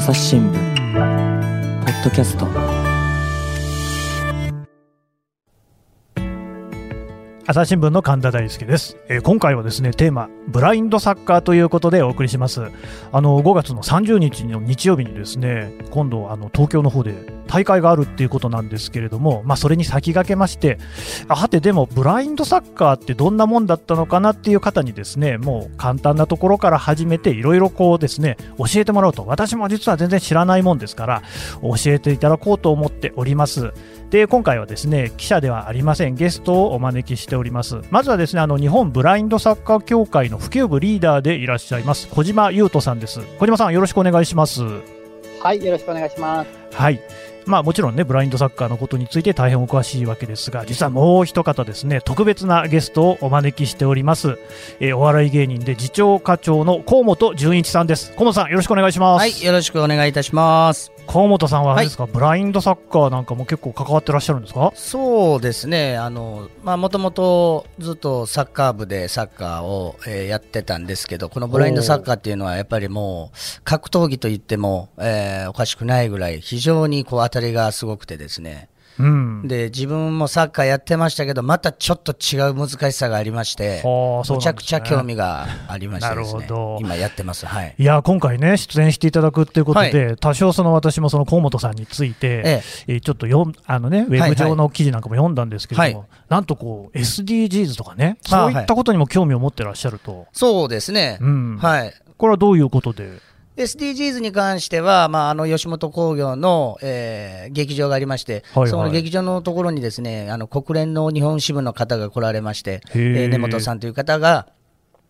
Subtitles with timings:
[0.00, 0.54] 朝日新聞
[1.84, 2.46] ポッドキャスト。
[7.46, 12.70] 朝日新聞の神田大輔です、えー今回はですねテーマブラインドサッカーということでお送りします。
[13.12, 17.12] あの5月の30日の日曜日にですね今度あの東京の方で
[17.50, 20.78] 大会があるっていうことなんですけれどもまあそれに先駆けまして
[21.26, 29.26] あはてでもブラインドサッカーってどんなもんだったのかなっていう方にですねもう簡単なところから始めていろいろこうですね教えてもらおうと。
[29.26, 31.22] 私も実は全然知らないもんですから
[31.60, 33.72] 教えていただこうと思っております。
[34.10, 36.14] で今回はですね記者ではありません。
[36.14, 37.80] ゲストをお招きしております。
[37.90, 43.20] まずはですねあの日本ブラインドサッカー協会の普及部リーダーでいらっしゃいます小島優斗さんです。
[43.38, 44.62] 小島さんよろしくお願いします。
[45.42, 46.50] はい、よろしくお願いします。
[46.72, 47.00] はい
[47.50, 54.38] まあ、もちろんねブラインドサッカーのことについて大変お詳しいわけですが実はもう一方ですね特別なゲストをお招きしております、
[54.78, 60.99] えーお笑い芸人で次長課長の河本純一さんです河本さんよろしくお願いします、はい、よろしくお願いいたします。
[61.12, 64.70] 河本さんはあれですか、ブラインドサッカーなんかも結構関わってらっしゃるんですか？
[64.76, 78.68] そうですね、あの、まあ、もともとずっとサッカー部でサッカーを、えーやってたんですけど、このブラインドサッカーっていうのはやっぱりもう、格闘技と言っても、えーおかしくないぐらい、非常にこう当たりがすごくてですね。
[78.98, 79.48] うん。
[79.48, 84.36] で、自分もサッカーやってましたけど、またちょっと違う難しさがありまして、はあそうなんですね。
[84.36, 86.46] むちゃくちゃ興味がありましてですね。
[86.80, 87.46] 今やってます。
[87.46, 87.74] はい。
[87.78, 92.62] いや今回ね出演していただくっていうことで、は多少その私もその河本さんについて、ええ。
[92.88, 96.02] えーちょっと読んあのねウェブ上の記事なんかも読んだんですけども、はい。
[96.28, 101.18] なんとこう SDGs とかねあそういったことにも興味を持ってらっしゃると、そうですね。
[101.20, 101.56] うん。
[101.58, 101.94] はい。
[102.18, 103.29] これはどういうことで？
[103.60, 108.70] SDGs に関しては、まあ、あの吉本興業の、えー劇場がありまして、はいはい。
[108.70, 114.46] その劇場のところにですねあの国連の日本支部の方が来られまして、えー根本さんという方が、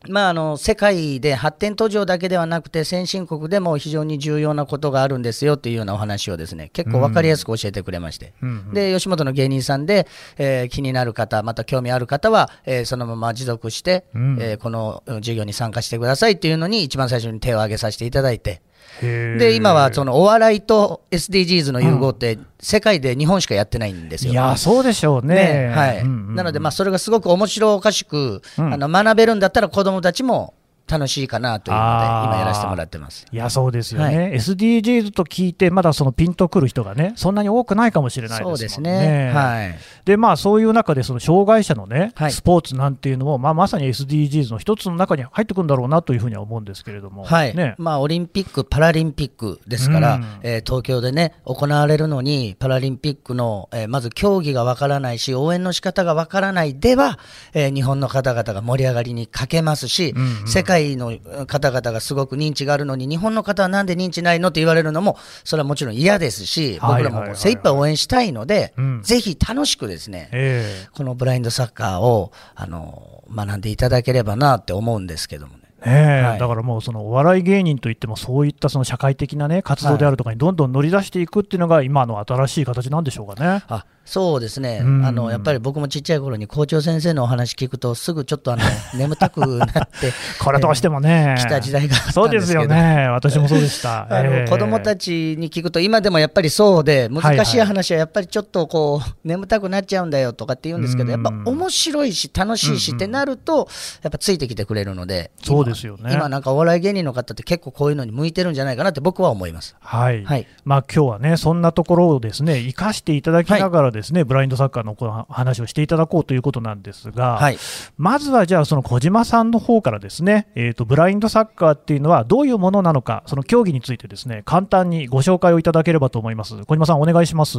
[0.09, 10.07] まあ、あの世界で発展途上だけではなくて先進国でも非常に重要なことがあるんですよというようなお話をですね結構分かりやすく教えてくれまして、うんうんで吉本の芸人さんで、
[10.39, 18.63] えー気になる方また興味ある方は、えーそのまま持続して、うんえーこのうん授業に参加してくださいというのに一番最初に手を挙げさせていただいて。
[19.01, 24.33] で今はそのお笑いと SDGs の融合って世界で日本しかやってないんですよ。
[24.33, 25.35] いやそうでしょうね。
[25.35, 26.01] ねはい。
[26.01, 26.35] うんうんうん。
[26.35, 28.75] なのでまあそれがすごく面白おかしく、うん。
[28.75, 30.55] あの学べるんだったら子どもたちも
[30.91, 33.27] 楽しいかなというので今やらせてもらってます。
[33.31, 38.57] いやそうですよね、は SDGs と聞いてまだそのピンとくる人がねそんなに多くないかもしれないですね。
[38.57, 39.33] そうですね。
[39.33, 39.79] はい。
[40.05, 42.33] でまあそういう中でその障害者のね、はい。
[42.33, 47.55] スポーツなんていうのも、まあ、まさに SDGs の一つの中に入ってくるんだろうなというふうには思うんですけれども、はい。
[47.55, 50.25] ね、まあ、オリンピック・パラリンピックですから、うん。
[50.43, 57.19] えー東京でね、行われるのに、パラリンピックの、えーまず競技がわからないし、応援の仕方がわからないでは、
[57.55, 60.49] えー日本の方々が盛り上がりに欠けますし、うんうん。
[60.49, 69.03] 世界の方々がすごく認知があるのに、日本の方はなんで認知ないのって言われるのも、それはもちろん嫌ですし、僕らも精一杯応援したいので、うん。
[69.03, 76.23] ぜひ楽しくですね、えこのブラインドサッカーをあの学んでいただければなって思うんですけどもね。
[76.23, 76.39] はい。
[76.39, 83.65] だからもうそのお笑い芸人といってもそういったその社会的な、ね、活動であるとかにどんどん乗り出していくっていうのが今の新しい形なんでしょうかね。
[83.69, 85.07] あそうですね、うん。
[85.07, 88.63] あのやっぱり僕もちっちゃい頃に校長先生のお話聞くと、すぐちょっとあの
[88.99, 94.07] 眠たくなって これどうしてもね、きた時代があったんですけど、そうですよね、私もそうでした。
[94.11, 103.69] あのええ子供たちに聞くと、今でもやっぱりそうで、はい難しい話はやっぱりちょっとこう、眠たくなっちゃうんだよとかって言うんですけど、やっぱうん面白いし、楽しいしってなると、
[104.03, 109.77] やっぱついてきてくれるので、今そうですよね今、なんかお笑い芸人の方って結構こういうのに向いてるんじゃないかなって僕は思います。
[109.81, 117.59] はい、はいまあ今日はね、そんなところをですね生かしていただきながらですね、ブラインドサッカーのこの話をしていただこうということなんですが、はい
[117.97, 126.57] まずはじゃあ、その小島さんの方からですね、えーと、ブラインドサッカーっていうのはどういうものなのか、その競技についてですね簡単にご紹介をいただければと思います。
[126.67, 127.59] 小島さん、お願いします。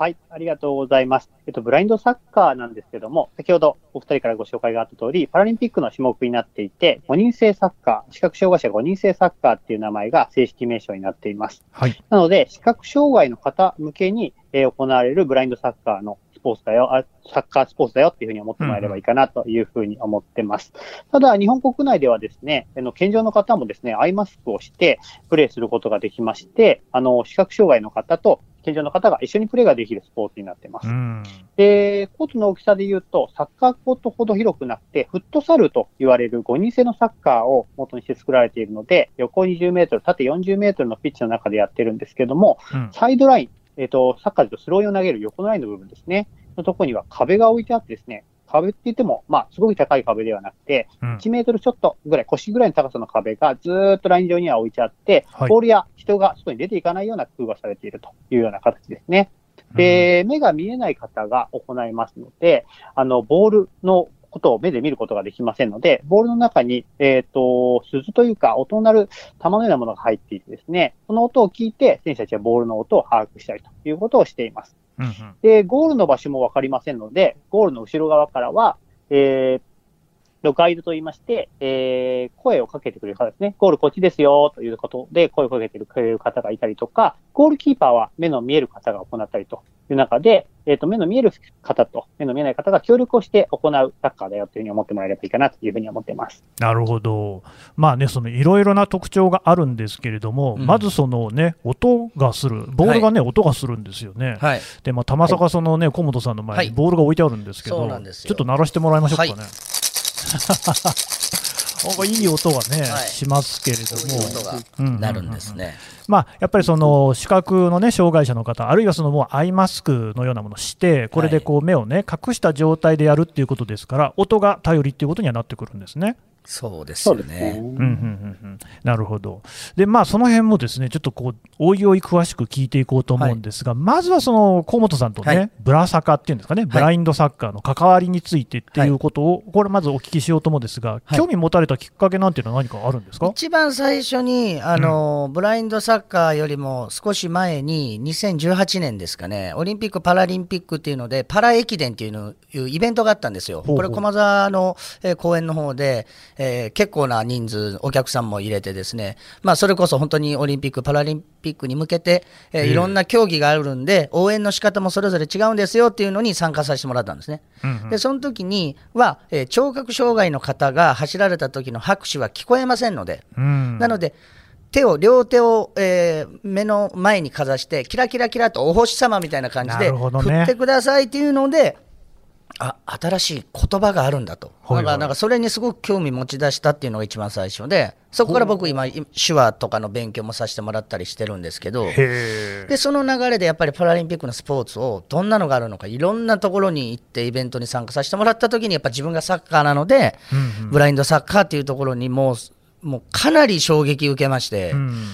[0.00, 1.30] はい、ありがとうございます。
[1.46, 11.62] えっと、ブラインドサッカーなんですけども、先ほどお二人からご紹介があった通り、パラリンピックの種目になっていて、5人制サッカー、視覚障害者5人制サッカーっていう名前が正式名称になっています。
[11.70, 20.72] はい、なので、視覚障害の方向けに、えー行われるブラインドサッカーのスポーツだよ、あサッカースポーツだよっていうふうに思ってもらえればいいかなというふうに思ってます。
[21.12, 24.98] ただ、日本国内ではですね、あの健常の方もですね、アイマスクをして
[25.28, 30.88] プレーすることができまして、あの、視覚障害の方と健常の方が一緒にプレーができるスポーツになってます。
[30.88, 30.90] う。
[30.92, 31.22] ん。
[31.56, 42.90] で、コートの大きさで言うと、サッカーコートほど広くなくて、フットサルと言われる5人制のサッカーを元にして作られているので、横20メートル、縦40メートルのピッチの中でやってるんですけども、うん。
[42.92, 59.30] サイドライン、えっ、と、サッカーでとスローインを投げる横のラインの部分ですね、のところには壁が置いてあってですね、壁って言っても、まあ、すごく高い壁ではなくて、うん1メートルちょっとぐらい、腰ぐらいの高さの壁がずーっとライン上には置いてあって、はいボールや人が外に出ていかないような工夫がされているというような形ですね。
[59.74, 69.08] で、目が見えない方が行いますので、あの、ボールのことを目で見ることができませんので、ボールの中に、えっ、と、鈴というか、音の鳴る
[69.38, 74.76] 玉のようなものが入っていてですね、その音を聞いて、選手たちはボールの音を把握したりということをしています。
[75.00, 75.34] うんうん。
[75.42, 78.76] で、ゴールの場所もわかりませんので、ゴールの後ろ側からは、
[79.08, 79.62] えー、
[80.42, 83.54] ガイドと言いまして、えー、声をかけてくれる方ですね。
[83.58, 91.32] ゴールこっちですよということで声をかけてくれる方がいたりとか、ゴールキーパーは目の見える方が行ったりという中で、えっ、と、目の見える
[91.62, 96.44] 方と目の見えない方が協力をして行うサッカーだよというふうに思ってもらえればいいかなというふうに思ってます。
[96.58, 97.42] なるほど、
[97.76, 104.36] まあね、そのいろいろな特徴があるんですけれども、うんまずそのね、音がする、ボールがね、音がするんですよね。
[104.40, 104.60] はい。
[104.84, 109.32] で、まあ、玉坂そのね、小本さんの前はいにボールが置いてあるんですけど、そうなんですよちょっと鳴らしてもらいましょうかね。
[109.32, 109.79] はい
[111.88, 115.76] なんかいい音がね、はいしますけれどそういう音がなるんですね。
[116.08, 126.16] まあ、やっぱりその視覚の、ね、障害者の方、あるいはそのもうアイマスクのようなものをして、これでこう目を、ね、隠した状態でやるっていうことですから、音が頼りっていうことにはなってくるんですね。
[126.44, 127.22] そうですよね。
[127.24, 127.54] ね。
[127.58, 128.58] うんうんうんうん。
[128.82, 129.42] なるほど。
[129.76, 135.50] で、まあ、その辺もですね、ちょっとこう、おいおい詳しく聞いていこうと思うんですが、まずはその、河本さんとね、はい。
[135.60, 141.16] ブラサカっていうんですかね、ブラインドサッカーの関わりについてっていうことを、これまずお聞きしようと思うんですが、はい。
[141.16, 143.28] 興味持たれたきっかけなんていうのは何かあるんですか？
[143.32, 153.58] 一番最初にあの、ブラインドサッカーよりも少し前に2018年ですかねオリンピック・パラリンピックっていうのでパラ駅伝っていうのいうイベントがあったんですよ。
[153.58, 153.76] ほうほう。
[153.76, 156.06] これ駒沢の、えー公園の方で、
[156.42, 167.42] えー結構な人数お客さんも入れてですね、まあ、それこそ本当にオリンピック・パラリンピックに向けて、えーええいろんな競技があるんで応援の仕方もそれぞれ違うんですよっていうのに参加させてもらったんですね。
[167.62, 167.90] うんうん。
[167.90, 173.78] でその時には、えー聴覚障害の方が走られた時の拍手は聞こえませんので、うん。
[173.78, 174.14] なので、
[174.72, 181.76] 手を、両手を、えー目の前にかざして、キラキラキラとお星様みたいな感じなで、振ってくださいっていうので、
[182.62, 184.84] あ新しい言葉があるんだと、はいはい。
[184.84, 191.86] なんかなんかそれにすごく興味持ち出したっていうのが一番最初で、そこから僕、今、手話とかの勉強もさせてもらったりしてるんですけど。
[191.86, 200.70] でその流れでやっぱりパラリンピックのスポーツをどんなのがあるのか、いろんなところに行って、イベントに参加させてもらった時に、やっぱ自分がサッカーなので、うんうん。
[200.70, 205.04] ブラインドサッカーっていうところにもう、もうかなり衝撃受けまして、うん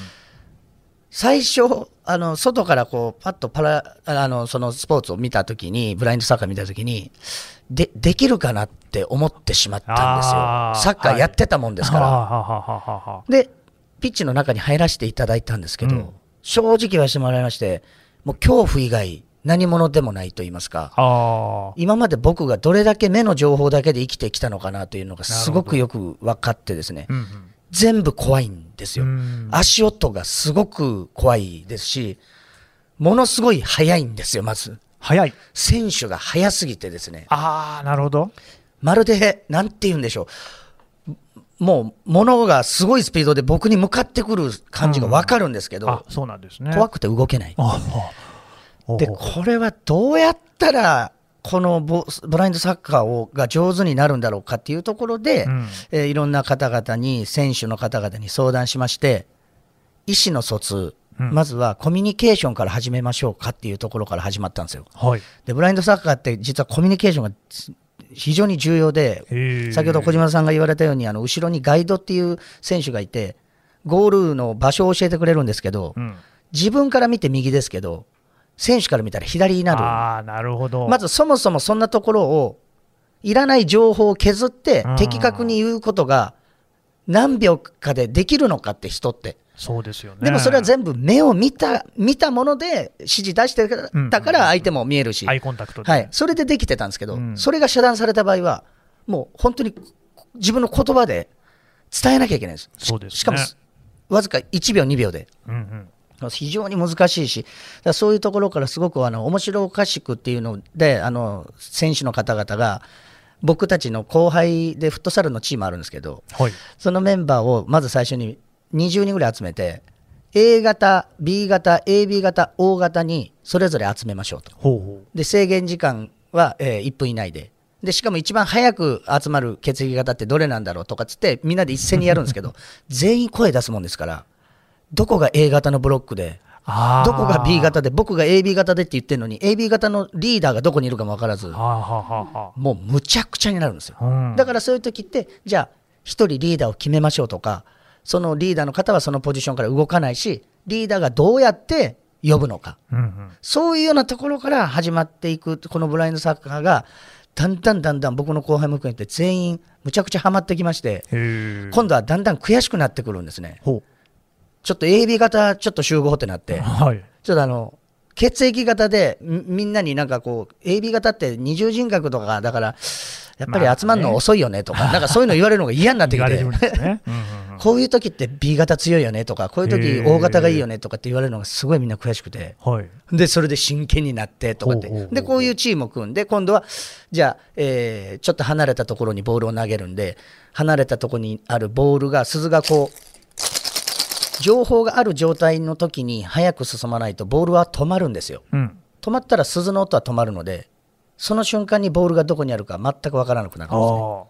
[1.18, 1.62] 最初、
[2.04, 7.10] あの外からこうパッとパラあのそのスポーツを見たときに、ブラインドサッカー見たときに
[7.70, 10.32] で、できるかなって思ってしまったんですよ。
[10.74, 12.06] サッカーやってたもんですから。
[12.06, 13.24] はあはあはあはあは。
[13.26, 13.48] あで、
[13.98, 16.08] ピッチの中に入らせていただいたんですけど、うん。
[16.42, 17.82] 正直言わせてもらいまして、
[18.26, 20.92] もう恐怖以外、何者でもないと言いますか。
[20.96, 27.06] あ今まで僕がどれだけ目の情報だけで生きてきたのかなというのがすごくよく分かってですね。
[27.08, 27.26] ー、うんうん。
[27.70, 29.04] 全部怖いんですよ。
[29.04, 32.18] うん足音がすごく怖いですし、
[32.98, 34.78] ものすごい速いんですよ、まず。
[34.98, 35.34] 早い。
[35.54, 38.30] 選手が速すぎてですね、ああ、なるほど。
[38.82, 40.26] まるで、なんて言うんでしょ
[41.08, 41.12] う。
[41.58, 46.72] もう、物がすごいスピードで僕に向かってくる感じがわかるんですけど、あそうなんですね。
[46.74, 47.56] 怖くて動けない。
[48.98, 51.12] で、これはどうやったら、
[51.48, 55.66] このボブラインドサッカーをが上手になるんだろうかっていうところで、うん。
[55.92, 59.26] えーいろんな方々に、選手の方々に相談しまして、
[60.06, 61.30] 意思の疎通、うん。
[61.32, 64.86] まずはコミュニケーションから始めましょうかっていうところから始まったんですよ。
[64.92, 65.22] はい。
[65.44, 67.72] で、ブラインドサッカーって実はコミュニケーションがつ
[68.12, 73.36] 非常に重要で、先ほど小島さんが言われたように、あの後ろにガイドっていう選手がいて、
[73.84, 76.14] ゴールの場所を教えてくれるんですけど、うん。
[76.52, 78.06] 自分から見て右ですけど、
[78.56, 79.82] 選手から見たら左になる。
[79.82, 80.88] ああ、なるほど。
[80.88, 82.58] まずそもそもそんなところを、
[83.22, 86.34] いらない情報を削ってうん、的確に言うことが
[87.08, 89.36] 何秒かでできるのかって人って。
[89.56, 90.18] そうですよね。
[90.22, 93.68] でもそれは全部目を見た見たもので指示出して
[94.10, 95.90] たから相手も見えるし、アイコンタクトで。
[95.90, 98.64] はい、それでできてたんですけど、うんそれが遮断された場合は、
[99.06, 99.74] もう本当に
[100.34, 101.30] 自分の言葉で
[101.90, 102.70] 伝えなきゃいけないんです。
[102.76, 103.38] そうですねしかも
[104.08, 105.26] わずか1秒、2秒で。
[105.48, 105.88] うんうん。
[106.30, 107.46] 非常に難しいし、
[107.92, 112.82] そういうところからすごくあの面白おかしくっていうので、あの選手の方々が、
[113.42, 116.52] 僕たちの後輩でフットサルのチームあるんですけど、はい。
[116.78, 118.38] そのメンバーをまず最初に
[118.74, 119.82] 20人ぐらい集めて、
[120.32, 124.52] A 型、B 型、AB 型、O 型にそれぞれ集めましょうと。
[124.56, 127.52] ほうほで制限時間は、えー1分以内で。
[127.82, 132.54] でしかも一番早く集まる血液型ってどれなんだろうとかっつってみんなで一斉にやるんですけど
[132.88, 134.24] 全員声出すもんですから
[134.92, 136.40] どこが A 型のブロックで
[137.04, 143.96] どこが B 型で、僕が AB 型でって言ってるのに、AB 型のリーダーがどこにいるかも分からず、もうむちゃくちゃになるんですよ。
[144.00, 145.68] あうん、だからそういう時って、じゃあ、
[146.02, 147.64] 一人リーダーを決めましょうとか、
[148.02, 153.30] そのリーダーの方はそのポジションから動かないし、リーダーがどうやって呼ぶのか、うんうん。
[153.42, 156.84] そういうようなところから始まっていく、このブラインドサッカーが、
[157.36, 161.04] だんだんだんだん僕の後輩も含めて全員、むちゃくちゃハマってきまして、
[161.72, 163.60] 今度はだんだん悔しくなってくるんですね。
[164.66, 166.58] ほちょっと AB 型、ちょっと集合ってなって。
[166.58, 167.04] う、はい。
[167.22, 167.78] ちょっとあの、
[168.16, 172.74] 血液型でみみんなになんかこう、AB 型って二重人格とか、だから、
[173.38, 176.30] やっぱり集まるの遅いよねとか、 なんかそういうの言われるのが嫌になってきて。
[176.30, 177.00] ね、 うんうん
[177.52, 177.58] うん。
[177.58, 182.88] こういう時って B 型強いよねとか、こういう時 O 型がいいよねとかって言われるのがすごいみんな悔しくて、はい。
[183.12, 185.08] で、それで真剣になってとかって。
[185.12, 186.64] で、こういうチームを組んで、今度は、
[187.12, 190.16] じゃあ、えーちょっと離れたところにボールを投げるんで、
[190.52, 193.05] 離れたところにあるボールが、鈴がこう、
[194.40, 198.42] 情報がある状態の時に早く進まないと、ボールは止まるんですよ。
[198.52, 200.68] うん止まったら鈴の音は止まるので、
[201.16, 203.98] その瞬間にボールがどこにあるか全くわからなくなるんですね。
[204.00, 204.24] あ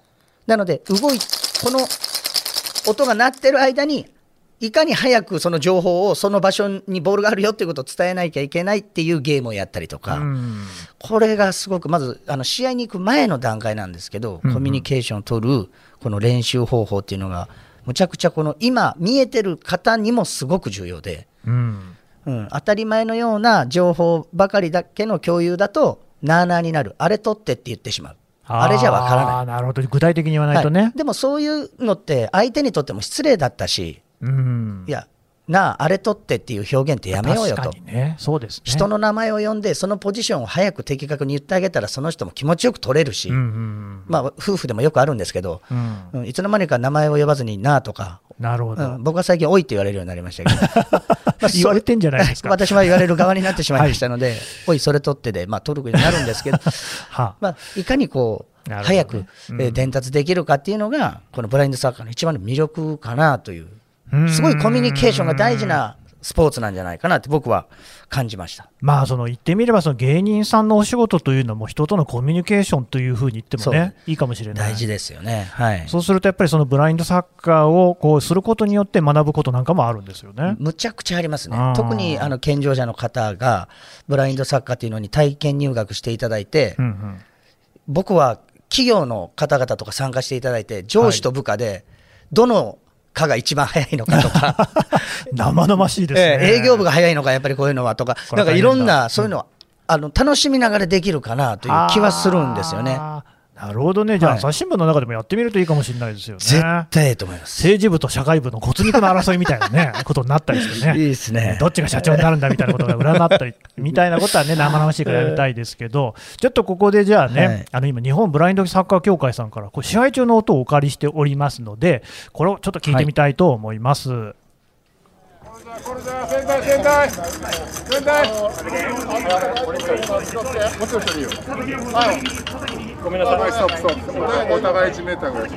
[0.46, 1.18] なので、動い、
[1.62, 1.78] この
[2.86, 4.06] 音が鳴ってる間に、
[4.60, 10.66] いかに早くその情報をその場所にボールがあるよっていうことを伝えなきゃいけないっていうゲームをやったりとあか、うん
[10.98, 15.70] これがすごく、まずあの試合に行く前の段階なんですけど、コミュニケーションを取る
[16.02, 17.48] この練習方法っていうのが、
[17.86, 21.96] むちゃくちゃこの今見えてる方にもすごく重要で、うん。
[22.26, 28.16] うん、当たり前のような情報ばかりだけの共有だと、なあなあになる、あれ取ってって言ってしまう、
[28.46, 29.46] あれじゃわからない。
[29.46, 29.82] なるほど。
[29.82, 30.92] 具体的に言わないとね、はい。
[30.96, 34.84] でもそういうのって相手にとっても失礼だったし、うん。
[34.88, 35.06] いや、
[35.48, 37.62] なあ、あれ取ってっていう表現ってやめようよと。
[37.62, 37.78] 確か。
[37.78, 38.16] にね。
[38.18, 38.62] そうですね。
[38.64, 45.76] 人の名前を呼んで、そのポジションを早く的確に言ってあげたら、その人も気持ちよく取れるし、うんうんまあ、夫婦でもよくあるんですけど、うん。
[46.12, 50.60] うんうんいつの間にか名前を呼ばずになあとか、なるほど、うん僕は最近、おいって言われるようになりましたけど、
[51.40, 52.48] まあ言われてんじゃないですか。
[52.50, 54.36] 私は言われる側になってしまいましたので、
[54.66, 56.58] おい、それ取ってで、まあ、取るようになるんですけど、
[57.10, 59.24] はまあ、いかにこう、早く、
[59.72, 63.80] 伝達できるかっていうのが、このブラインドサッカーの一番の魅力かなという、うん
[64.28, 67.66] すごいコミュニケーションが大事なスポーツなんじゃないかなって僕は
[68.08, 68.68] 感じました。
[68.80, 75.48] まあその言ってみればその芸人さんのお仕事というのも人とのコミュニケーションというふうに言ってもねいいかもしれない大事ですよね。
[75.52, 75.84] はい。
[75.88, 80.56] そうするとやっぱりそのブラインドサッカーをこうすることによって学ぶことなんかもあるんですよね。
[80.58, 81.56] むちゃくちゃありますね。
[81.76, 83.68] 特にあの健常者の方が
[84.08, 87.20] ブラインドサッカーっていうのに体験入学していただいて、うんうん
[87.88, 91.84] 僕は企業の方々とか参加していただいて、上司と部下で、
[92.32, 92.78] どの
[93.16, 94.68] 課が一番早いのかとか、
[95.32, 96.38] 生々しいですね。
[96.44, 99.46] ええ営業部が早いのか、やっぱりこういうのはとか、なんかいろんな、そういうのは、
[99.86, 103.00] あの楽しみながらできるかなという気はするんですよね。
[103.56, 106.40] なるほどね、じゃあ、はい朝日新聞の中でもやってみるといいかもしれないですよね。
[106.40, 107.56] 絶対いいと思います。
[107.62, 110.98] 政治部と社会部の骨肉の争いみたいなね、 ことになったりしてね。
[110.98, 111.56] いいですね。
[111.58, 124.10] どっちが社長になるんだみたいなことが占ったり みたいなことはね、生々しいからやりたいですけど、ちょっとここでじゃあね、はいあの今、日本ブラインドサッカー協会さんからこう試合中の音をお借りしておりますので、これをちょっと聞いてみたいと思います。
[124.10, 124.30] これだ、仙台、仙台、仙台。
[124.30, 124.45] もうちょい。
[133.02, 134.54] ごめんなさい、ストップ、ストップ。
[134.54, 135.50] お互い1メーターぐらい。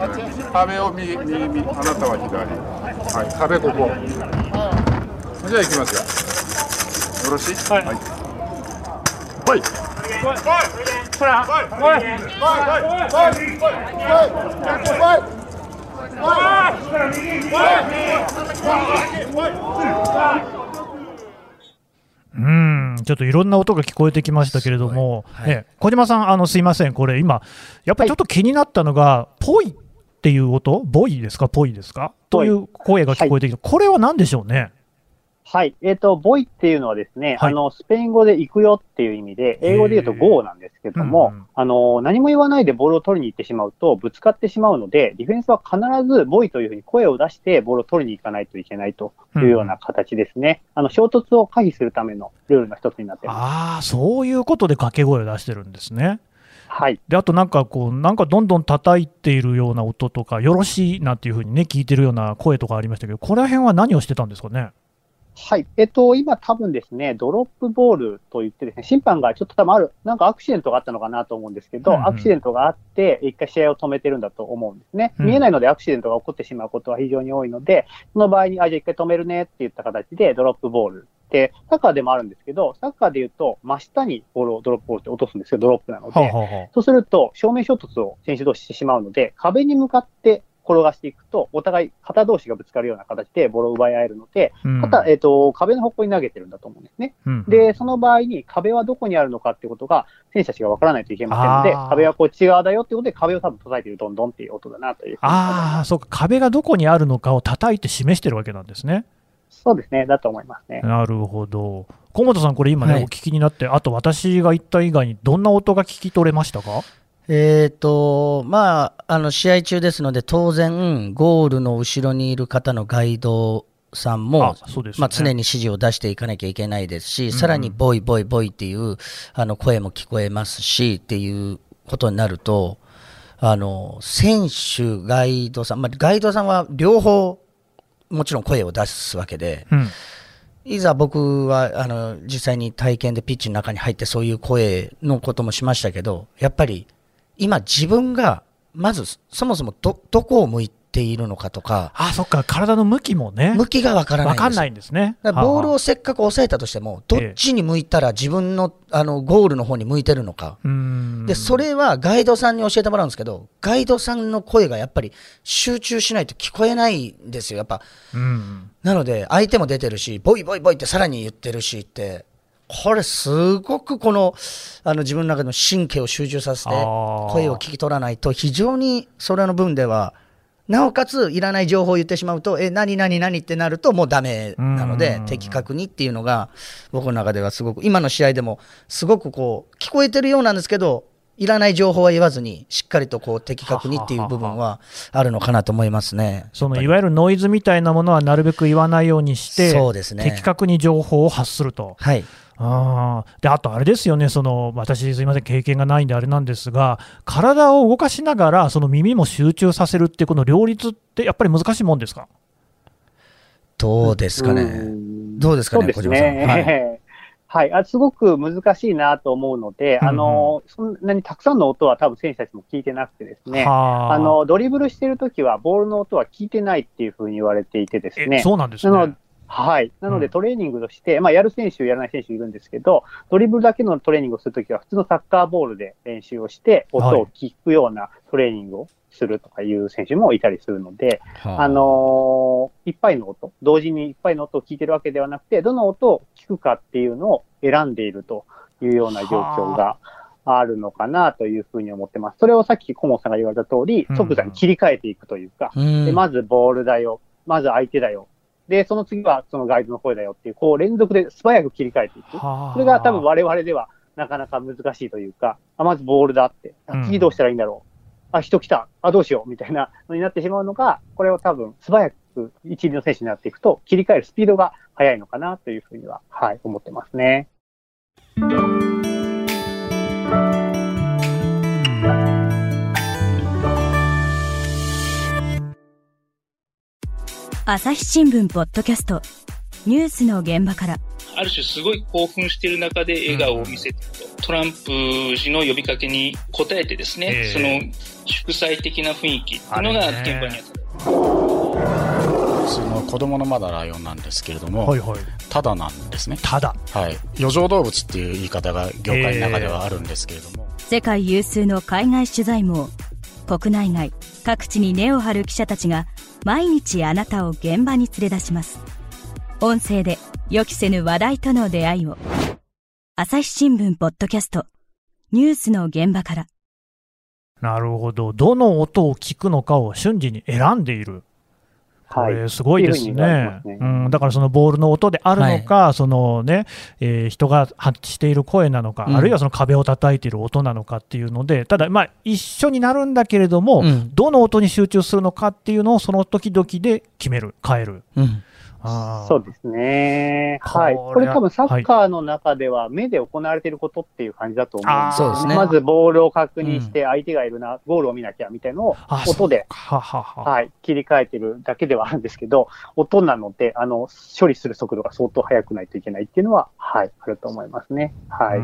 [0.53, 2.31] 壁を右、右、あなたは左。
[3.15, 3.89] はい、壁ここ。
[5.49, 6.01] じゃあ行きますよ。
[7.25, 7.55] よろしい。
[7.55, 7.85] はい。
[7.85, 9.61] はい。
[22.35, 25.49] うん、ちょっといろんな音が聞こえてきましたけれども、はい。
[25.49, 27.41] ね小島さん、あのすいません、これ今、
[27.83, 29.73] やっぱりちょっと気になったのが、ぽいっ
[30.21, 32.13] ていう音、ボイですか、ぽいですか？
[32.29, 34.71] という声が聞こえてきた、これは何でしょうね？
[35.51, 35.73] はい。
[35.81, 50.61] えっ、と、ボイっていうのはですね、はいあの、スペイン語で行くよっていう意味で、英語で言うとへーなんですけども、うんうんあの、何も言わないでボールを取りに行ってしまうと、ぶつかってしまうので、ディフェンスは必ずボイというふうに声を出して、ボールを取りに行かないといけないというような形ですね。
[50.75, 53.37] あの、衝突を回避するためのルールの一つになっています。
[53.39, 56.19] ああ、そういうことで掛け声を出してるんですね。
[56.67, 56.99] はい。
[57.07, 64.69] であとなんかこう、なんかどんどん叩いているような音とか、よろしいなんていうふうにね、聞いてるような声とかありましたけど、この辺は何をしてたんですかね？
[65.35, 65.65] はい。
[65.77, 75.13] えっと、今多分ですね、ドロップボールと言ってですね、審判がちょっと多分ある、なんかアクシデントがあったのかなと思うんですけど、うんうんアクシデントがあって、一回試合を止めてるんだと思うんですね。
[75.19, 81.07] うん見えないのでアクシデントが起こってしまうことは非常に多いので、その場合に、あ、じゃあ一回止めるねって言った形でドロップボール。
[81.29, 97.15] で、サッカーでもあるんですけど、サッカーで言うと、真下にボールをドロップボールって落とすんですけど、ドロップなので、はあはあはそうすると、正面衝突を選手同士してしまうので、壁に向かって転がしていくと、お互い肩同士がぶつかるような形でボールを奪い合えるので、うんただ、えっ、と、壁の方向に投げてるんだと思うんですね。
[97.25, 109.05] うんで、その場合に壁はどこにあるのかってことが、選手たちが分からないといけませんので壁はこっち側だよってことで、壁を多分叩いてるどんどんっていう音だなというああ、そうか、壁がどこにあるのかを叩いて示してるわけなんですね。
[109.49, 110.81] そうですね、だと思いますね。
[110.81, 111.87] なるほど。
[112.13, 116.83] 小本さん、これ今ね、はいお聞きになって、あと私が言った以外に、どんな音が聞き取れましたか？
[117.31, 128.97] えーとまあ、あの試合中ですので、当然、ゴールの後ろにいる方のガイドさんも、ねまあ、常に指示を出していかなきゃいけないですし、んさらにボイ、ボイ、ボイっていう
[129.33, 132.79] あの声も聞こえますしっていうことになると、
[133.37, 137.39] あの選手、ガイドさん、まあ、ガイドさんは両方、
[138.09, 139.87] もちろん声を出すわけで、うん。
[140.65, 146.87] いざ僕はあの実際に体験でピッチの中に入ってそういう声のこともしましたけど、やっぱり
[147.39, 148.43] 今自分が
[148.73, 155.17] まずそもそもどどこを向いているのかとか、あ、そっか、体の向きもね、向きがわからないわかんないんですね。
[155.23, 160.57] ボールはをせっかく押さえたとしても、どっちに向いたら自分のあのゴールの方に向いてるのか。
[161.25, 165.11] で、それはガイドさんに教えてもらうんですけど、ガイドさんの声がやっぱり
[165.43, 167.57] 集中しないと聞こえないんですよ。
[167.57, 167.81] やっぱ
[168.13, 168.71] うん。
[168.83, 172.25] なので、相手も出てるし、ボイボイボイってさらに言ってるしって、
[172.69, 174.35] これすごくこの、
[174.83, 180.13] あの自分の中の神経を集中させて、声を聞き取らないと、非常にそれの分では、
[180.67, 186.49] なおかついらない情報を言ってしまうと、え、何何何ってなるともうダメなのうん、で的確にっていうのが、
[186.91, 191.05] 僕の中ではすごく、今の試合でも、すごくこう、聞こえてるようなんですけど、
[191.39, 194.81] いらない情報は言わずに、しっかりとこう的確にっていう部分は
[195.13, 196.49] あるのかなと思いますね。
[196.51, 201.95] そのいわゆるノイズみたいなものはなるべく言わないようにして、そうですね的確に情報を発すると。
[201.97, 202.25] はい。
[202.61, 212.27] あーであと、あれですよね、その私、すみません、経験がないんであれなんですが、体を動かしながら、その耳も集中させるっていう、この両立って、やっぱり難しいもんですか？
[213.77, 214.63] どうですかうね。
[214.63, 216.99] んどうですかね小島さんね。
[217.47, 217.71] はい。
[217.73, 228.39] あすごく難しいなと思うので、うんうんあの、そんなにたくさんの音は多分選手たちも聞いてなくてですね、はあの、ドリブルしてるときは、ボールの音は聞いてないっていうふうに言われていてですえね。
[228.39, 229.15] そうなんですね。
[229.49, 229.91] はい。
[229.99, 230.21] なのうん。
[230.21, 241.67] で、トレーニングとして、まあ、やる選手、やらない選手いるんですけど、ドリブルだけのトレーニングをするときは、普通のサッカーボールで練習をして、音を聞くようなトレーニングをするとかいう選手もいたりするので、あ。
[241.67, 248.45] のーいっぱいの音、同時にいっぱいの音を聞いてるわけではなくて、どの音を聞くかっていうのを選んでいると
[248.81, 249.97] いうような状況が
[250.45, 250.63] あ。
[250.63, 252.39] るのかなというふうに思ってます。
[252.39, 256.05] それをさっき顧問さんが言われた通りうん、即座に切り替えていくというか、うん。
[256.05, 258.27] でまずボールだよ、まず相手だよ、
[258.69, 262.37] で、その次はそのガイドの声だよっていう、こう連続で素早く切り替えていく。
[262.37, 262.73] はあ。
[262.73, 267.03] それが多分我々ではなかなか難しいというか、あまずボールだって、あうん。
[267.03, 267.89] 次どうしたらいいんだろう、
[268.31, 269.49] あ、人来た、あ、どうしよう。
[269.49, 277.47] みたいなのになってしまうのが、これを多分素早く一流の選手になっていくと、切り替えるスピードが速いのかなというふうには、はい、思ってますね。
[287.71, 289.21] 朝日新聞ポッドキャスト。
[289.85, 290.97] ニュースの現場から。
[291.35, 293.95] ある種すごい興奮している中で笑顔を見せてる
[294.37, 297.53] と、トランプ氏の呼びかけに応えてですね、ええ。
[297.53, 297.79] その
[298.25, 301.09] 祝祭的な雰囲気っていうのが現場にあった。
[302.69, 305.19] その子供のまだライオンなんですけれども、はいはい。
[305.51, 306.39] ただなんですね。
[306.41, 307.15] ただ、はい。
[307.37, 312.89] 余剰動物っていう言い方が業界の中ではあるんですけれども、世界有数の海外取材網。
[313.45, 314.11] 国内外。
[314.43, 316.07] 各地に根を張る記者たちが
[316.45, 318.79] 毎日あなたを現場に連れ出します。
[319.61, 320.17] 音声で
[320.49, 322.17] 予期せぬ話題との出会いを。
[323.15, 324.65] 朝日新聞ポッドキャスト。
[325.31, 326.47] ニュースの現場から。
[327.61, 331.23] なるほど、どの音を聞くのかを瞬時に選んでいる。
[332.09, 332.35] こはい。
[332.35, 334.09] れすごいですっていうねうん。
[334.09, 336.65] だからそのボールの音であるのか、そのね、
[336.99, 348.03] えー人が発している声なのか、うんあるいはその壁を叩いている音なのかっていうので、ただ、まあ、一緒になるんだけれども、うんどの音に集中するのかっていうのをその時々で決める、変える。
[348.17, 348.43] うん
[349.27, 350.59] そうですね。
[350.61, 350.95] はい。
[350.95, 360.43] これ多分サッカーの中では目で行われていることっていう感じだと思うんですよそうですねまずボールを確認して相手がいるな、ゴールを見なきゃみたいなのをあ音で、ははは。
[360.49, 364.07] はい、切り替えてるだけではあるんですけど、音なので、あの、
[364.39, 368.13] 処理する速度が相当速くないといけないっていうのは、はい、あると思いますね。
[368.29, 368.59] はうい。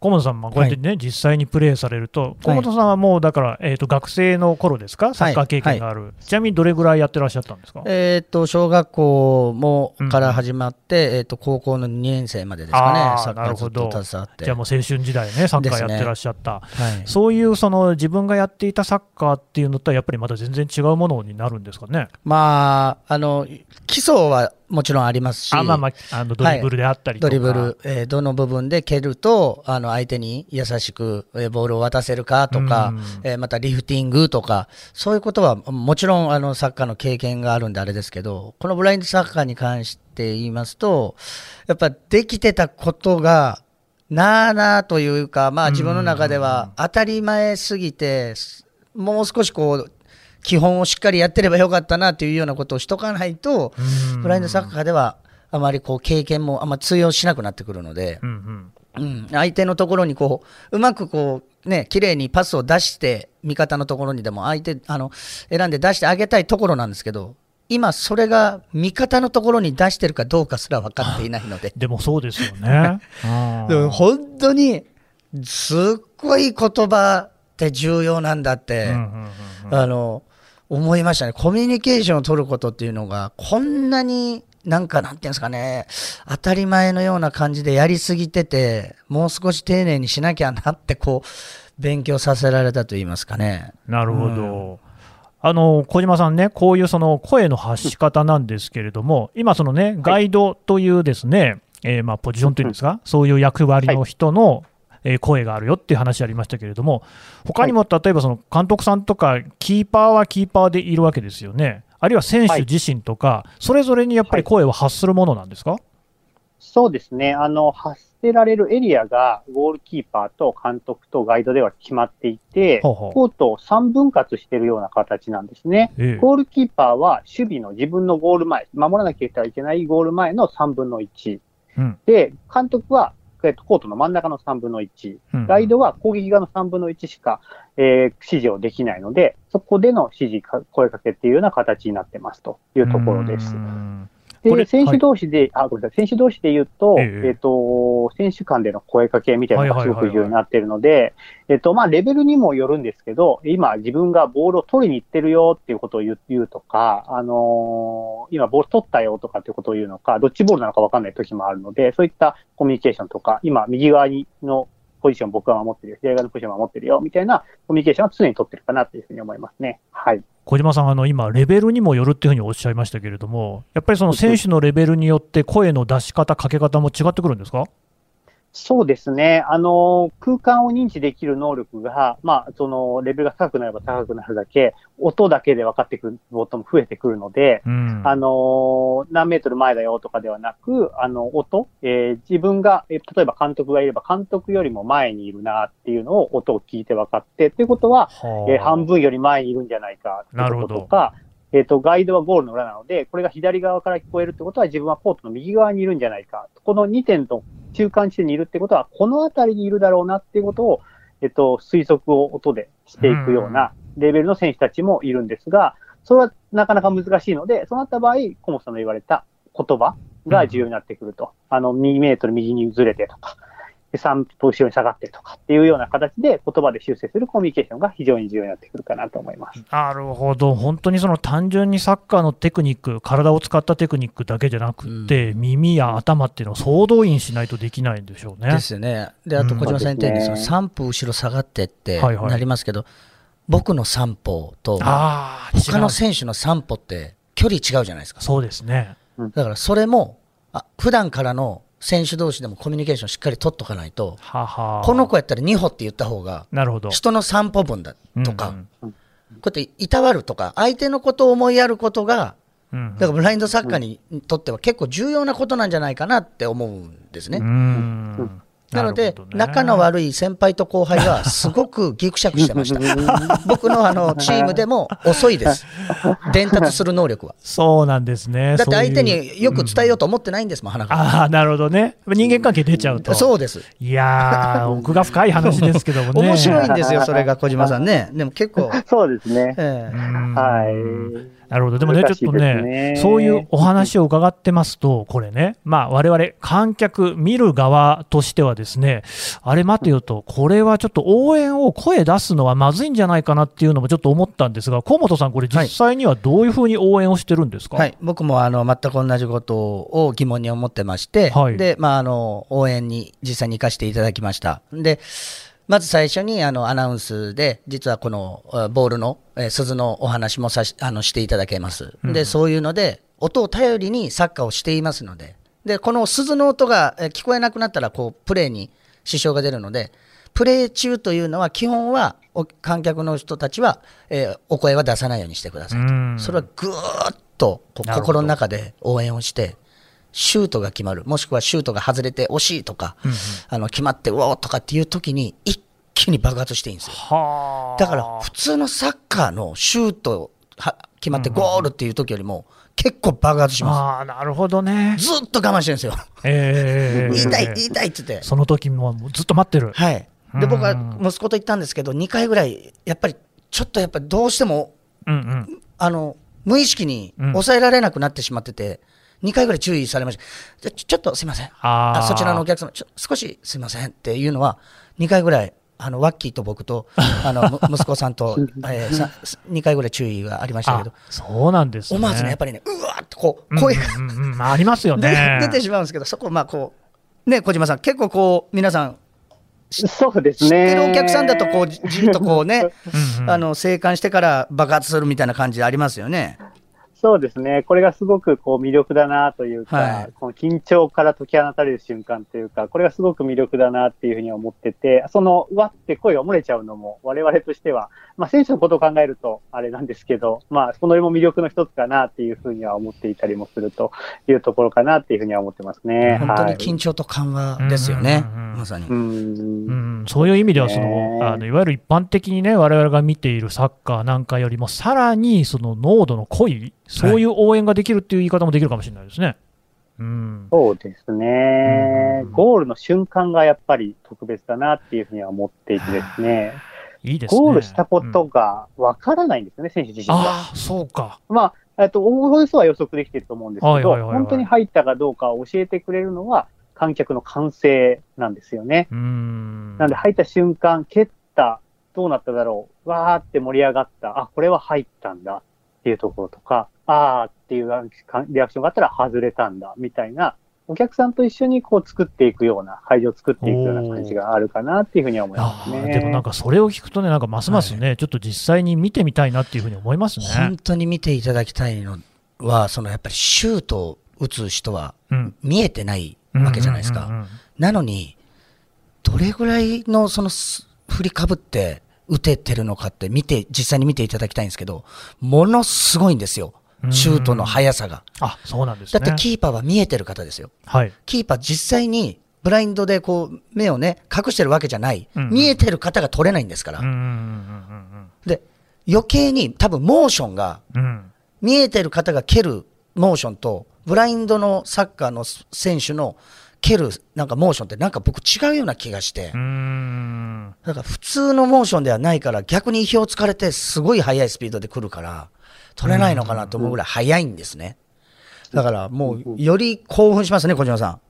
[0.00, 14.44] 小本さんもこうやってね、実際にプレーされると、小本さんはもうだから、えー、と学生の頃ですか、サッカー経験がある、ちなみにどれぐらいやってらっしゃったんですか、えっ、と小学校もから始まって、えっ、と高校の2年生までですかね、サッカーずっと携わって。
[14.44, 17.02] じゃあもう青春時代ね、サッカーやってらっしゃった、はい。
[17.06, 22.08] そういうその自分がやっていたサッカーっていうのとは、やっぱりまた全然違うものになるんですかね？
[22.24, 23.46] まあ、あの
[23.86, 33.00] 基礎はもちろんありますし、あまあまあ、あのドリブルであったりとか、ドリブル、えーどの部分で蹴るとあの相手に優しく、えーボールを渡せるかとか、うん。
[33.22, 41.16] えーまたリフティングとかそういうことはもちろんあのサッカーの経験があるんであれですけどこのブラインドサッカーに関して言いますと
[41.66, 43.62] やっぱできてたことが
[44.10, 48.34] なあなあというか、まあ、自分の中では当たり前すぎて
[48.94, 49.92] もう少しこう
[50.42, 53.74] 基本をしっかりやってればよかったなというようなことをしとかないと、
[54.14, 54.22] うん。
[54.22, 55.16] ブラインドサッカーでは
[55.50, 65.10] あまりこう経験もあんま通用しなくなってくるので、うんうんうん、相手のところにこううまくこうね綺麗にパスを出して味方のところにでも相手あの
[65.50, 67.34] 選んで出してあげたいところなんですけど
[67.68, 71.72] 今それが味方のところに出してるかどうかすら分かっていないので。
[71.76, 73.00] でもそうですよね。
[73.24, 74.84] うんでも本当に
[75.44, 75.78] すっ
[76.16, 78.94] ごい言葉って重要なんだって、
[79.70, 80.22] あの
[80.68, 85.86] 思いましたね、コミュニケーションを取ることっていうのが、こんなになんか、なんていうんですかね、
[86.28, 91.28] 当たり前のような感じでやりすぎてて、もう少し丁寧にしなきゃなって、こう、
[91.78, 93.72] 勉強させられたと言いますかね。
[93.86, 94.78] なるほど。
[95.40, 104.64] あの小島さんね、こういうその声の発し方なんですけれども、今、そのね、ガイドというですね、えーまあポジションというんですか、そういう役割の人の、
[105.04, 107.04] えー声があるよっていう話ありましたけれども、
[107.46, 115.76] 他にも例えばその監督さんとか、キーパーはキーパーでいるわけですよね、あるいは選手自身とか、それぞれにやっぱり声を発するものなんですか、
[116.58, 117.34] そうですね。
[117.34, 125.92] あの、発せられるエリアが、ゴールキーパーと監督とガイドでは決まっていて、ほうほうコートを3分割しているような形なんですね。
[125.98, 131.40] ええゴールキーパーは守備の自分のゴール前、守らなきゃいけないゴール前の3分の1。
[131.78, 133.12] うんで、監督は、
[133.44, 135.18] えっと、コートの真ん中の3分の1。
[135.34, 137.40] うんガイドは攻撃側の3分の1しか、
[137.76, 143.58] えー指示をできないので、そこでの指示か、声かけっていうような形になってますというところですう。
[143.58, 144.08] ん
[144.50, 147.28] これで、選手同士で、あ、ごめんなさい、選手同士で言うと、ええ。
[147.28, 150.08] えっ、と、選手間での声かけみたいなのがすごはいはいはい。
[150.08, 151.14] はいく重要になっているので、
[151.48, 164.68] えっと、まあ、レベルにもよるんですけど、今自分がボールを取りに行ってるよっていうことを言う言うとか、あのー今ボール取ったよとかっていうことを言うのか、どっちボールなのかわかんない時もあるので、そういったコミュニケーションとか、今右側にの
[165.06, 169.78] ポジション僕は守ってるよ、左側のポジション守ってるよ、みたいなコミュニケーションは常に取ってるかなというふうに思いますね。
[169.92, 170.22] はい。
[170.44, 177.64] 小島さん、あの今、レベルにもよるっていうふうにおっしゃいましたけれども、やっぱりその選手のレベルによって、声の出し方、かけ方も違ってくるんですか？
[178.58, 179.44] そうですね。
[179.48, 188.02] あの、空間を認知できる能力が、まあ、その、レベルが高くなれば高くなるだけ、音だけで分かってくることも増えてくるので、うん。
[188.02, 198.52] あの、何メートル前だよとかではなく、あの、音、えー自分が、えー例えば監督がいれば、監督よりも前にいるなっていうのを音を聞いて分かって、っていうことは、はあ。
[198.52, 201.12] えー半分より前にいるんじゃないかっていうこととか、
[201.52, 206.48] えっ、と、ガイドはゴールの裏なので、これが左側から聞こえるってことは自分はコートの右側にいるんじゃないか。
[206.64, 210.80] この2点の中間地点にいるってことは、この辺りにいるだろうなっていうことを、
[211.20, 219.24] えっ、と、推測を音でしていくようなレベルの選手たちもいるんですが、それはなかなか難しいので、そうなった場合、コモさんの言われた
[219.56, 221.32] 言葉が重要になってくると。
[221.48, 223.45] あの、2メートル右にずれてとか、で
[223.94, 229.64] 3歩後ろに下がってとかっていうような形で言葉で修正するコミュニケーションが非常に重要になってくるかなと思います。
[229.70, 238.52] なるほど、本当にその単純にサッカーのテクニック、体を使ったテクニックだけじゃなくて、耳や頭っていうのを総動員しないとできないんでしょうね。
[238.52, 239.10] ですよね。
[239.26, 242.84] で、あとうん小島さん言ったように、その3歩後ろ下がってってはいはいなりますけど、
[243.48, 248.20] 僕の3歩と、ああ、他の選手の3歩って距離違うじゃないですか。
[248.20, 248.96] そうですね。
[249.18, 250.18] だからそれも、
[250.52, 256.90] あ普段からの選手同士でもコミュニケーションしっかり取っとかないと、この子やったら2歩って言った方が、なるほど。
[256.90, 258.94] 人の3歩分だとか、うん
[259.40, 262.36] こうやっていたわるとか、相手のことを思いやることが、
[262.72, 267.38] うんうんだからブラインドサッカーにとっては結構重要なことなんじゃないかなって思うんですね。
[267.38, 272.80] うんなのでね仲の悪い先輩と後輩がすごくギクシャクしてました。
[273.46, 275.64] 僕のあのチームでも遅いです。
[276.32, 277.34] 伝達する能力は。
[277.38, 278.56] そうなんですね。
[278.56, 280.94] だって相手によく伝えようと思ってないんですもん、花が。
[280.94, 281.96] ああ、なるほどね。
[282.06, 283.14] 人間関係出ちゃうと。
[283.14, 283.62] そうです。
[283.80, 286.28] いやー、 奥が深い話ですけどもね。
[286.28, 288.10] 面白いんですよ、それが小島さんね。
[288.12, 289.54] でも結構、そうですね。
[289.56, 291.45] ええうんはい。
[291.48, 299.02] なるほど、でもね、ちょっとね、そういうお話を伺ってますと、これね、まあ、われ観客、見る側としてはですね、
[299.42, 314.62] あれ待てよと、これはちょっと応援を声出すのはまずいんじゃないかなっていうのもちょっと思ったんですが、河本さん、これ、実際にはどういうふうに応援をしてるんですか、はい、僕もあの全く同じことを疑問に思ってまして、はい、でまあ、あの応援に実際に行かせていただきました。
[314.72, 315.00] で
[315.68, 328.70] まず最初にあのアナウンスで、実はこのボールの、えー、鈴のお話もさしあのしていただけます、で、そういうので、音を頼りにサッカーをしていますので、でこの鈴の音が聞こえなくなったらこう、プレーに
[329.04, 329.92] 支障が出るので、
[330.34, 332.16] プレー中というのは、基本は
[332.60, 339.56] 観客の人たちは、えー、お声は出さないようにしてくださいと、それはぐーっと心の中で応援をして、
[340.18, 343.16] シュートが決まる、もしくはシュートが外れて惜しいとか、うんうん、
[343.48, 346.94] あの決まって、うおーとかっていう時に、一気に爆発していいんですよ。
[347.78, 354.00] だから、普通のサッカーのシュートは決まってゴールっていう時よりも、結構爆発します。
[354.00, 354.96] あなるほどね。
[354.98, 355.92] ずっと我慢してるんですよ。
[356.24, 358.26] えー、言いたい、言いたいって言って。
[358.26, 359.72] その時もずっと待ってる。
[359.74, 360.08] はい。
[360.40, 363.16] で、僕は息子と行ったんですけど、2回ぐらい、やっぱり、
[363.50, 364.72] ちょっとやっぱりどうしても、
[365.06, 368.80] うんうん、あの、無意識に抑えられなくなってしまってて、
[369.26, 370.18] 2回ぐらい注意されまし
[370.60, 370.70] た。
[370.70, 371.50] ちょっとすみません。
[371.60, 374.58] あそちらのお客様、ちょ少しすみませんっていうのは、
[374.98, 378.36] 2回ぐらい、あのワッキーと僕と あの息子さんと、
[378.68, 379.10] えー、
[379.50, 386.72] 2回ぐらい注意がありましたけど、そうなんです、ね、思わずね、やっぱりね、うわっとこう声が、うんうんうん、ありますよね 出てしまうんですけど、そこ、まあこ
[387.26, 388.96] う、ね、小島さん、結構こう、皆さん、
[389.70, 390.48] そうですね。
[390.48, 392.72] 知ってるお客さんだと、こう、じっとこうね、
[393.26, 396.38] あの、生還してから爆発するみたいな感じありますよね。
[397.00, 397.62] そうですね。
[397.62, 413.92] これがすごくこう魅力だなというか、はい、この緊張から解き放たれる瞬間というか、これがすごく魅力だなっていうふうに思ってて、その、わって声が漏れちゃうのも、我々としては、まあ選手のことを考えるとあれなんですけど、まあそのも魅力の一つかなっていうふうには思っていたりもすると
[414.26, 416.16] いうところかなっていうふうには思ってますね。
[416.18, 418.24] 本当に緊張と緩和ですよね。
[418.56, 418.86] まさに。
[418.86, 429.36] うんそういう意味ではその、あの、いわゆる一般的にね、我々が見ているサッカーなんかよりも、さらにその濃度の濃いそういう応援ができるっていう言い方もできるかもしれないですね。
[429.98, 436.52] うん、そうですね、うん、ゴールの瞬間がやっぱり特別だなっていうふうには思っていてですね、
[437.02, 440.14] いいですねゴールしたことがわからないんですよね、うん、選手自身が。
[440.16, 441.20] あそうか。
[441.28, 448.88] まあ、えっと、おおよそは予測できてると思うんですけど、本当に入ったかどうかを教えてくれるのは、観客の歓声なんですよね。
[448.90, 451.60] うんなんで入った瞬間、蹴った、
[451.94, 455.42] どうなっただろう、わーって盛り上がった、あ、これは入ったんだ
[455.80, 457.90] っていうところとか、あーっていう
[458.28, 460.36] リアクションがあったら外れたんだ、みたいな、
[460.68, 465.92] お客さんと一緒にこう作っていくような、会場を作っていくような感じがあるかなっていうふうには思いますね。
[465.92, 470.26] でもなんかそれを聞くとね、なんかますますね、はい、ちょっと実際に見てみたいなっていうふうに思いますね。
[470.26, 471.98] 本当に見ていただきたいの
[472.38, 474.94] は、そのやっぱりシュートを打つ人は
[475.42, 477.26] 見えてないわけじゃないですか。
[477.58, 478.16] なのに、
[479.02, 480.30] どれぐらいのその
[480.88, 484.84] 振りかぶって打ててるのかって見て、実際に見ていただきたいんですけど、
[485.20, 486.54] ものすごいんですよ。
[486.90, 488.02] シュートの速さが。
[488.20, 490.50] あ、そうなんです、ね、だってキーパーは見えてる方ですよ。
[490.64, 490.92] はい。
[491.04, 495.08] キーパー実際にブラインドでこう目をね、隠してるわけじゃない。
[495.14, 496.80] うんうん、見えてる方が取れないんですから。
[498.24, 498.42] で、
[498.88, 506.16] 余計に多分モーションが、うん、見えてる方が蹴るモーションと、ブラインドのサッカーの選手の
[506.60, 509.26] 蹴るなんかモーションってなんか僕違うような気がして。
[509.26, 515.28] だから普通のモーションではないから逆に意表をつかれてすごい速いスピードで来るから、
[515.76, 517.76] 取れないのかなと思うぐらい速いんですね。
[518.52, 521.00] だからもう、より興奮しますね、小島さん。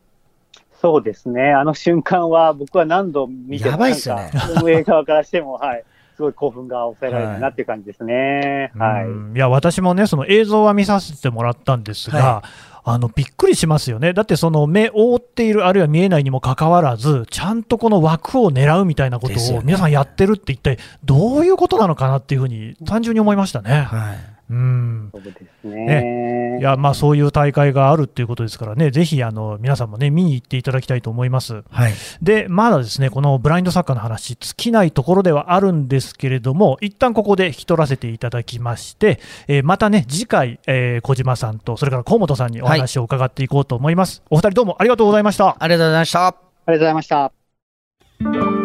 [0.80, 1.52] そうですね。
[1.52, 4.30] あの瞬間は、僕は何度見てやばいっすね。
[4.62, 5.84] 運営側からしても、 はい。
[6.16, 8.72] すごい興奮が抑えられるなっていう感じですね。
[8.74, 9.04] はい。
[9.04, 12.48] はい、いや、私もね、その映像は見させてもらったんですが、はい
[12.88, 23.88] あのびっくりしますよね、だってその目覆っている、あるいは見えないにもかかわらず、ちゃんとこの枠を狙うみたいなことを皆さんやってるって一体どういうことなのかなっていうふうに単純に思いましたね。
[23.90, 25.08] はいうん。
[25.12, 25.86] そうですね。
[25.86, 31.62] ねいや、まあ、そういう大会があるっていうことですからね、ぜひ、あの、皆さんもね、見に行っていただきたいと思います。
[31.70, 31.92] はい。
[32.22, 44.20] で、まだですね、このブラインドサッカーの話、尽きないところではあるんですけれども、一旦ここで引き取らせていただきまして、えー、またね、次回、えー、小島さんと、それから河本さんにお話を伺っていこうと思います。
[44.20, 45.56] はい、お二人どうもありがとうございました。
[45.58, 46.26] ありがとうございました。
[46.26, 48.55] ありがとうございました。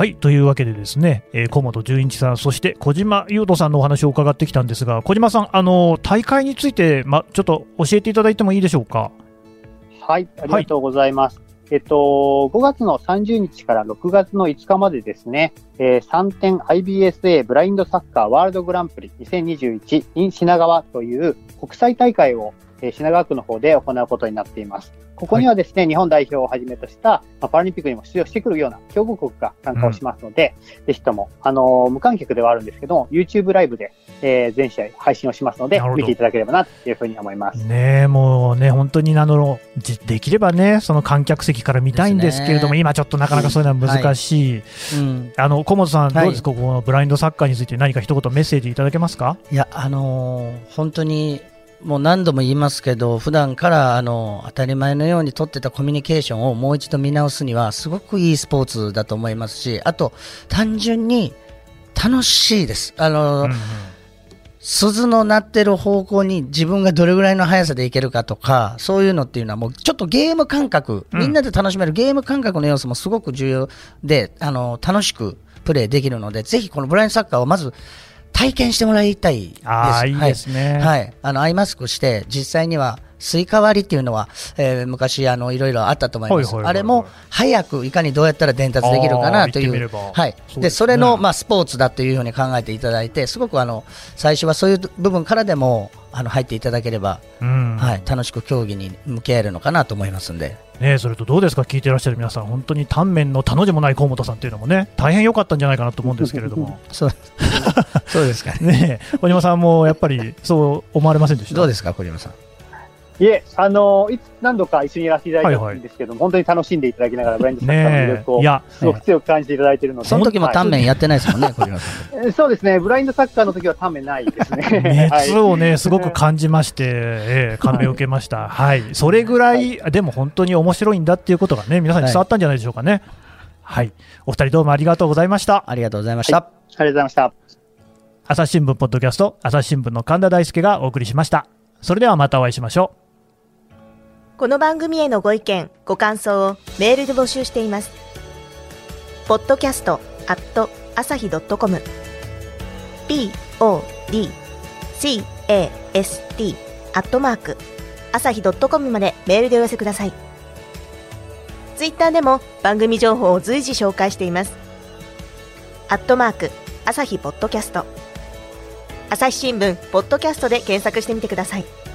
[0.00, 0.14] はい。
[0.14, 9.12] というわけでですね、えー、小本純一さん、そして小島優斗さんのお話を伺ってきたんですが、小島さん、あの大会について、ま、ちょっと教えていただいてもいいでしょうか？
[10.00, 10.26] はい。
[10.40, 11.36] ありがとうございます。
[11.36, 24.92] はいえっと、5月の30日から6月の5日までですね、えー、3点 IBSA ブラインドサッカーワールドグランプリ2021 in 品川という国際大会を、えー、品川区の方で行うことになっています。
[25.16, 37.62] ここにはですね、はい、日本代表をはじめとした、まあ、パラリンピックにも出場してくるような強豪国が参加をしますので、うん、ぜひとも、あのー、無観客ではあるんですけども、YouTube ライブで、えー、全試合配信をしますので、見ていただければなというふうに思います。
[37.62, 39.58] ねもうね、本当にあの、
[40.06, 44.62] できればね、その観客席から見たいんですけれども、今ちょっとなかなかそういうのは難しい。
[44.98, 45.20] うん。
[45.20, 49.36] はい、あの、小本さん、どうですか、このブラインドサッカーについて何か一言メッセージいただけますか？
[49.52, 51.42] いや、あのー、本当に
[51.82, 60.12] もう何度も言いますけど、普段からあの当たり前のように取ってたコミュニケーションをもう一度見直すには、すごくいいスポーツだと思いますし、あと、
[60.48, 61.32] 単純に
[62.02, 62.94] 楽しいです。
[62.98, 63.56] あの、うんうん、
[64.58, 73.68] 鈴の鳴ってる方向に自分がどれぐらいの速さでいけるかとか、そういうのっていうのはもうちょっとゲーム感覚、みんなで楽しめるゲーム感覚の要素もすごく重要
[74.04, 77.72] で、あの、楽しくプレーできるので、ぜひこのブラインドサッカーをまず、
[78.32, 79.60] 体験してもらいたいです。
[79.64, 80.74] あいいですね。
[80.74, 80.80] はい。
[80.80, 86.56] はい、あの、アイマスクして、実際には、スイカ割りっていうのは、えー、昔あのいろいろあったと思います。
[86.56, 90.34] あれも早くいかにどうやったら伝達できるかなという、はい。
[90.54, 93.84] で、ね、それのまあスポーツだというふうに考えていただいて、すごくあの
[94.16, 100.56] 最初はそういう部分からでもあの入っていただければ、うん、はい、楽しく競技に向き合えるのかなと思いますんで。
[100.80, 107.10] ね、それとどうですか、聞いてらっしゃる皆さん、本当にタンメンの他の字もない河本さんっていうのもね、大変良かったんじゃないかなと思うんですけれども、 そう
[108.06, 111.54] そうですかね、 ね小島さんもやっぱりそう思われませんでした？
[111.54, 112.32] どうですか、小島さん？
[113.20, 122.32] いえ、あのいつ何度か一緒にやらせていただいたんですけども、はいはい、本当に楽しんでいただきながら、ブラインドサッカーの魅力をすごく強く感じていただいているので、その時もタンメンやってないですもんね、 小島さん。
[122.32, 125.08] そうですね、ブラインドサッカーの時はタンメンないですね。
[125.12, 128.48] 熱をね、すごく感じまして、えー、 感銘を受けました。
[128.48, 128.82] はい。
[128.92, 132.92] それぐらい、でも本当に面白いんだっていうことがね、皆さんに伝わったんじゃないでしょうかね。
[132.92, 133.00] はい。
[133.62, 133.92] はい、
[134.26, 135.64] お二人どうもありがとうございました。
[135.66, 136.36] ありがとうございました。
[136.36, 137.32] はい、ありがとうございました。
[138.26, 141.46] 朝日新聞ポッドキャスト、朝日新聞の神田大輔がお送りしました。
[141.80, 142.99] それではまたお会いしましょう。
[144.40, 147.90] この番組へのご意見、ご感想をメールで募集しています。
[149.28, 151.82] ポッドキャストアット朝日ドットコム
[153.06, 154.30] p o d
[154.94, 156.56] c a s t
[156.94, 157.58] アットマーク
[158.12, 160.12] 朝日ドットコムまでメールでお寄せください。
[161.76, 164.54] ツイッターでも番組情報を随時紹介しています。
[165.90, 166.50] アットマーク
[166.86, 167.84] 朝日ポッドキャスト
[169.10, 171.89] 朝日新聞ポッドキャストで検索してみてください。